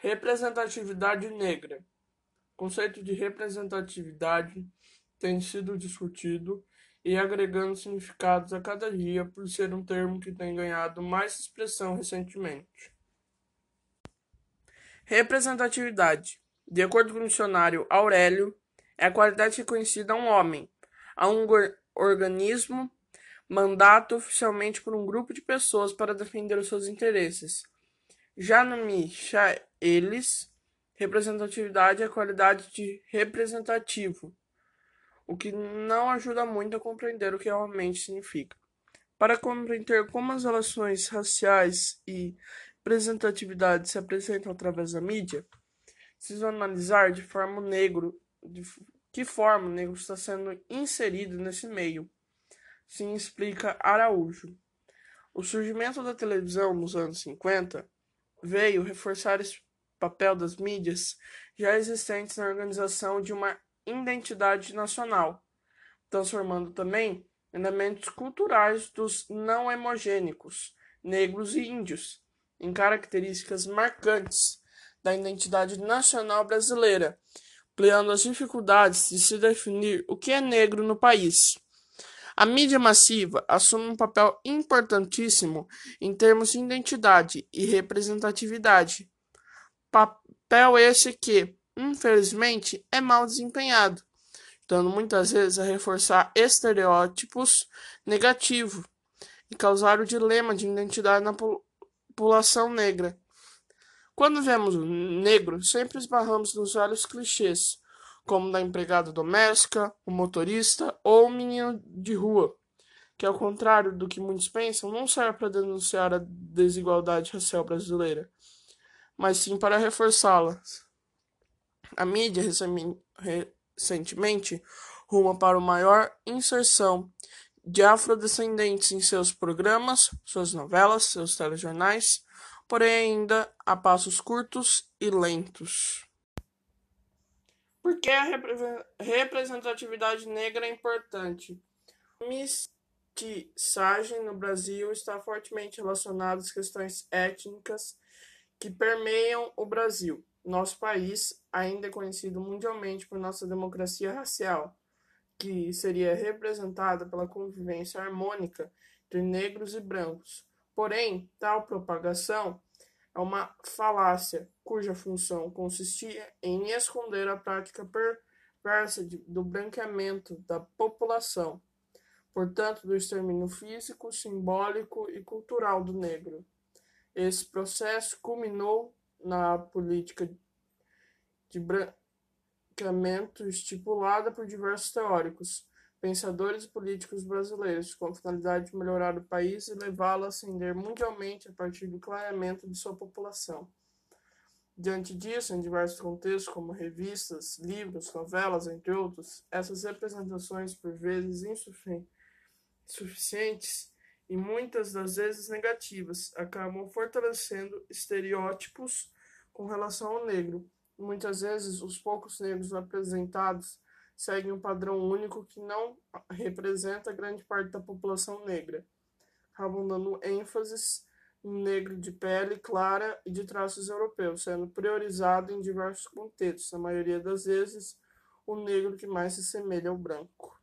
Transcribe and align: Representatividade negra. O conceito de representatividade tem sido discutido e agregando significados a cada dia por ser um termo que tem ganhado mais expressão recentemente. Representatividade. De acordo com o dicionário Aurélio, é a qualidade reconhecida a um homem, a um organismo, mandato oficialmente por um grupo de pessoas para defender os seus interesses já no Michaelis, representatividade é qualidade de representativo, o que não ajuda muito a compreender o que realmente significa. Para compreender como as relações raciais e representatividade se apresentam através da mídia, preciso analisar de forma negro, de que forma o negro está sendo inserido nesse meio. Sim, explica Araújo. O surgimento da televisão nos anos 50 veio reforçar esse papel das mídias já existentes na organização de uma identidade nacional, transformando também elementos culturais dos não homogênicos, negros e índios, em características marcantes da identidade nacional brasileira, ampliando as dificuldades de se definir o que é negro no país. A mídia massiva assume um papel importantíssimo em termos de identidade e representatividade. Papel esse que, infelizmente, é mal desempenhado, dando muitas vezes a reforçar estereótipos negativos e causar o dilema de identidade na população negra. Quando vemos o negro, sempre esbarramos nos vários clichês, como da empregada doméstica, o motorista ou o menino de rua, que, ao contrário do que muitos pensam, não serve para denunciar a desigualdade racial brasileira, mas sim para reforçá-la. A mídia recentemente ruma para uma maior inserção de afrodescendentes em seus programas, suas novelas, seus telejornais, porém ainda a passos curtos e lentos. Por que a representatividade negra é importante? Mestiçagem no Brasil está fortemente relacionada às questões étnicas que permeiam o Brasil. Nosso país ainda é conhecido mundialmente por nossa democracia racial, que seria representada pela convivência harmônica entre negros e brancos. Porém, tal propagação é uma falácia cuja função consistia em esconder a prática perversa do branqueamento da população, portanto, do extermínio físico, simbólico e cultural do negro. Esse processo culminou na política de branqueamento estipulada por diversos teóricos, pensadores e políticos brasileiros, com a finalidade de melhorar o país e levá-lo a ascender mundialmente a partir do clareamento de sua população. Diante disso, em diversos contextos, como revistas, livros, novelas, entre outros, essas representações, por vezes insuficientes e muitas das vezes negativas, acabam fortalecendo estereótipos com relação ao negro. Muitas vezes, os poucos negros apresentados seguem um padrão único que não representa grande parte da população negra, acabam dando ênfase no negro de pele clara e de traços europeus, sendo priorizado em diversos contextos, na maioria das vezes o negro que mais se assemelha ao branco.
Representatividade 0.00 1.28
negra. 1.28 1.78
O 2.54 2.56
conceito 2.56 3.02
de 3.02 3.14
representatividade 3.14 4.64
tem 5.18 5.40
sido 5.40 5.76
discutido 5.76 6.64
e 7.04 7.16
agregando 7.16 7.74
significados 7.74 8.52
a 8.52 8.60
cada 8.60 8.96
dia 8.96 9.24
por 9.24 9.48
ser 9.48 9.74
um 9.74 9.84
termo 9.84 10.20
que 10.20 10.30
tem 10.30 10.54
ganhado 10.54 11.02
mais 11.02 11.40
expressão 11.40 11.96
recentemente. 11.96 12.94
Representatividade. 15.04 16.40
De 16.70 16.80
acordo 16.80 17.12
com 17.12 17.18
o 17.18 17.26
dicionário 17.26 17.84
Aurélio, 17.90 18.56
é 18.96 19.06
a 19.06 19.12
qualidade 19.12 19.56
reconhecida 19.56 20.12
a 20.12 20.16
um 20.16 20.28
homem, 20.28 20.70
a 21.16 21.28
um 21.28 21.44
organismo, 21.92 22.88
mandato 23.48 24.14
oficialmente 24.14 24.80
por 24.80 24.94
um 24.94 25.04
grupo 25.04 25.34
de 25.34 25.42
pessoas 25.42 25.92
para 25.92 26.14
defender 26.14 26.56
os 26.56 26.68
seus 26.68 26.86
interesses 26.86 27.64
já 28.40 28.62
no 28.62 28.86
Michaelis, 28.86 30.48
representatividade 30.94 32.04
é 32.04 32.08
qualidade 32.08 32.72
de 32.72 33.02
representativo, 33.08 34.32
o 35.26 35.36
que 35.36 35.50
não 35.50 36.08
ajuda 36.08 36.46
muito 36.46 36.76
a 36.76 36.80
compreender 36.80 37.34
o 37.34 37.38
que 37.38 37.46
realmente 37.46 37.98
significa. 37.98 38.56
Para 39.18 39.36
compreender 39.36 40.06
como 40.12 40.30
as 40.30 40.44
relações 40.44 41.08
raciais 41.08 42.00
e 42.06 42.36
representatividade 42.76 43.88
se 43.88 43.98
apresentam 43.98 44.52
através 44.52 44.92
da 44.92 45.00
mídia, 45.00 45.44
preciso 46.16 46.46
analisar 46.46 47.10
de 47.10 47.22
forma 47.22 47.60
negro, 47.60 48.16
de 48.40 48.62
que 49.10 49.24
forma 49.24 49.66
o 49.66 49.72
negro 49.72 49.94
está 49.94 50.16
sendo 50.16 50.56
inserido 50.70 51.36
nesse 51.36 51.66
meio. 51.66 52.08
Sim, 52.86 53.14
explica 53.14 53.76
Araújo. 53.80 54.56
O 55.34 55.42
surgimento 55.42 56.04
da 56.04 56.14
televisão 56.14 56.72
nos 56.72 56.94
anos 56.94 57.20
50 57.22 57.84
veio 58.42 58.82
reforçar 58.82 59.40
esse 59.40 59.60
papel 59.98 60.36
das 60.36 60.56
mídias 60.56 61.16
já 61.56 61.76
existentes 61.76 62.36
na 62.36 62.46
organização 62.46 63.20
de 63.20 63.32
uma 63.32 63.58
identidade 63.84 64.74
nacional, 64.74 65.42
transformando 66.08 66.72
também 66.72 67.26
elementos 67.52 68.08
culturais 68.08 68.90
dos 68.90 69.28
não 69.28 69.66
homogênicos, 69.66 70.74
negros 71.02 71.56
e 71.56 71.66
índios, 71.66 72.22
em 72.60 72.72
características 72.72 73.66
marcantes 73.66 74.60
da 75.02 75.14
identidade 75.14 75.78
nacional 75.78 76.44
brasileira, 76.44 77.18
ampliando 77.72 78.10
as 78.10 78.22
dificuldades 78.22 79.08
de 79.08 79.18
se 79.18 79.38
definir 79.38 80.04
o 80.08 80.16
que 80.16 80.32
é 80.32 80.40
negro 80.40 80.82
no 80.82 80.96
país. 80.96 81.58
A 82.40 82.46
mídia 82.46 82.78
massiva 82.78 83.44
assume 83.48 83.88
um 83.88 83.96
papel 83.96 84.40
importantíssimo 84.44 85.66
em 86.00 86.14
termos 86.14 86.52
de 86.52 86.60
identidade 86.60 87.48
e 87.52 87.66
representatividade. 87.66 89.10
Papel 89.90 90.78
esse 90.78 91.12
que, 91.14 91.56
infelizmente, 91.76 92.86
é 92.92 93.00
mal 93.00 93.26
desempenhado, 93.26 94.00
dando 94.68 94.88
muitas 94.88 95.32
vezes 95.32 95.58
a 95.58 95.64
reforçar 95.64 96.30
estereótipos 96.32 97.66
negativos 98.06 98.86
e 99.50 99.56
causar 99.56 99.98
o 99.98 100.06
dilema 100.06 100.54
de 100.54 100.68
identidade 100.68 101.24
na 101.24 101.34
população 101.34 102.72
negra. 102.72 103.18
Quando 104.14 104.42
vemos 104.42 104.76
o 104.76 104.84
negro, 104.84 105.60
sempre 105.60 105.98
esbarramos 105.98 106.54
nos 106.54 106.74
vários 106.74 107.04
clichês, 107.04 107.80
como 108.28 108.52
da 108.52 108.60
empregada 108.60 109.10
doméstica, 109.10 109.90
o 110.04 110.10
motorista 110.10 110.94
ou 111.02 111.26
o 111.26 111.30
menino 111.30 111.82
de 111.86 112.12
rua, 112.14 112.54
que, 113.16 113.24
ao 113.24 113.36
contrário 113.36 113.96
do 113.96 114.06
que 114.06 114.20
muitos 114.20 114.48
pensam, 114.48 114.92
não 114.92 115.06
serve 115.06 115.38
para 115.38 115.48
denunciar 115.48 116.12
a 116.12 116.20
desigualdade 116.22 117.32
racial 117.32 117.64
brasileira, 117.64 118.30
mas 119.16 119.38
sim 119.38 119.58
para 119.58 119.78
reforçá-la. 119.78 120.60
A 121.96 122.04
mídia 122.04 122.44
recentemente 123.74 124.62
ruma 125.08 125.36
para 125.36 125.56
uma 125.56 125.66
maior 125.66 126.14
inserção 126.26 127.10
de 127.64 127.82
afrodescendentes 127.82 128.92
em 128.92 129.00
seus 129.00 129.32
programas, 129.32 130.10
suas 130.22 130.52
novelas, 130.52 131.04
seus 131.04 131.34
telejornais, 131.34 132.22
porém 132.68 133.12
ainda 133.12 133.50
a 133.64 133.74
passos 133.74 134.20
curtos 134.20 134.84
e 135.00 135.08
lentos. 135.10 136.07
Por 137.88 138.00
que 138.00 138.10
a 138.10 138.24
representatividade 139.00 140.28
negra 140.28 140.66
é 140.66 140.70
importante? 140.70 141.58
Mestiçagem 142.28 144.22
no 144.26 144.34
Brasil 144.34 144.92
está 144.92 145.18
fortemente 145.22 145.80
relacionada 145.80 146.38
às 146.38 146.52
questões 146.52 147.08
étnicas 147.10 147.96
que 148.60 148.70
permeiam 148.70 149.50
o 149.56 149.64
Brasil. 149.64 150.22
Nosso 150.44 150.78
país 150.78 151.42
ainda 151.50 151.86
é 151.86 151.90
conhecido 151.90 152.42
mundialmente 152.42 153.08
por 153.08 153.18
nossa 153.18 153.46
democracia 153.46 154.12
racial, 154.12 154.78
que 155.38 155.72
seria 155.72 156.14
representada 156.14 157.06
pela 157.06 157.26
convivência 157.26 158.02
harmônica 158.02 158.70
entre 159.06 159.22
negros 159.22 159.74
e 159.74 159.80
brancos. 159.80 160.46
Porém, 160.74 161.32
tal 161.38 161.66
propagação 161.66 162.60
é 163.14 163.20
uma 163.20 163.54
falácia 163.64 164.48
cuja 164.62 164.94
função 164.94 165.50
consistia 165.50 166.32
em 166.42 166.70
esconder 166.70 167.28
a 167.28 167.36
prática 167.36 167.88
perversa 168.62 169.02
do 169.26 169.42
branqueamento 169.42 170.36
da 170.40 170.60
população, 170.60 171.60
portanto, 172.32 172.86
do 172.86 172.94
extermínio 172.94 173.48
físico, 173.48 174.12
simbólico 174.12 175.10
e 175.10 175.22
cultural 175.22 175.82
do 175.82 175.92
negro. 175.92 176.44
Esse 177.14 177.44
processo 177.44 178.18
culminou 178.20 178.94
na 179.24 179.58
política 179.58 180.30
de 181.50 181.58
branqueamento 181.58 183.46
estipulada 183.46 184.30
por 184.30 184.46
diversos 184.46 184.92
teóricos, 184.92 185.66
pensadores 186.00 186.64
e 186.64 186.68
políticos 186.68 187.24
brasileiros, 187.24 187.94
com 187.94 188.06
a 188.06 188.14
finalidade 188.14 188.70
de 188.70 188.76
melhorar 188.76 189.16
o 189.18 189.24
país 189.24 189.68
e 189.68 189.74
levá-lo 189.74 190.24
a 190.24 190.28
ascender 190.28 190.74
mundialmente 190.74 191.48
a 191.48 191.52
partir 191.52 191.86
do 191.88 191.98
clareamento 191.98 192.68
de 192.68 192.76
sua 192.76 192.96
população. 192.96 193.68
Diante 194.76 195.12
disso, 195.12 195.52
em 195.54 195.60
diversos 195.60 196.00
contextos, 196.00 196.54
como 196.54 196.70
revistas, 196.70 197.58
livros, 197.58 198.12
novelas, 198.14 198.68
entre 198.68 198.92
outros, 198.92 199.44
essas 199.50 199.82
representações, 199.82 200.72
por 200.72 200.96
vezes 200.96 201.42
insuficientes 202.86 203.92
e 204.30 204.36
muitas 204.36 204.92
das 204.92 205.16
vezes 205.16 205.48
negativas, 205.48 206.32
acabam 206.36 206.88
fortalecendo 206.90 207.84
estereótipos 207.90 209.10
com 209.52 209.66
relação 209.66 210.18
ao 210.18 210.26
negro. 210.26 210.64
Muitas 210.96 211.40
vezes, 211.40 211.82
os 211.82 211.98
poucos 211.98 212.38
negros 212.38 212.72
apresentados 212.72 213.80
seguem 214.18 214.50
um 214.50 214.60
padrão 214.60 214.98
único 214.98 215.44
que 215.44 215.60
não 215.60 215.96
representa 216.28 217.12
grande 217.12 217.44
parte 217.44 217.70
da 217.70 217.80
população 217.80 218.44
negra, 218.44 218.84
acabam 219.54 219.86
dando 219.86 220.18
ênfase 220.24 220.74
no 221.42 221.62
negro 221.62 221.96
de 221.96 222.10
pele 222.10 222.58
clara 222.58 223.18
e 223.24 223.30
de 223.30 223.44
traços 223.44 223.88
europeus, 223.88 224.42
sendo 224.42 224.66
priorizado 224.66 225.52
em 225.52 225.60
diversos 225.60 226.08
contextos, 226.08 226.72
na 226.72 226.80
maioria 226.80 227.20
das 227.20 227.44
vezes 227.44 227.96
o 228.44 228.56
negro 228.56 228.96
que 228.96 229.06
mais 229.06 229.34
se 229.34 229.40
assemelha 229.40 229.90
ao 229.90 229.96
branco. 229.96 230.56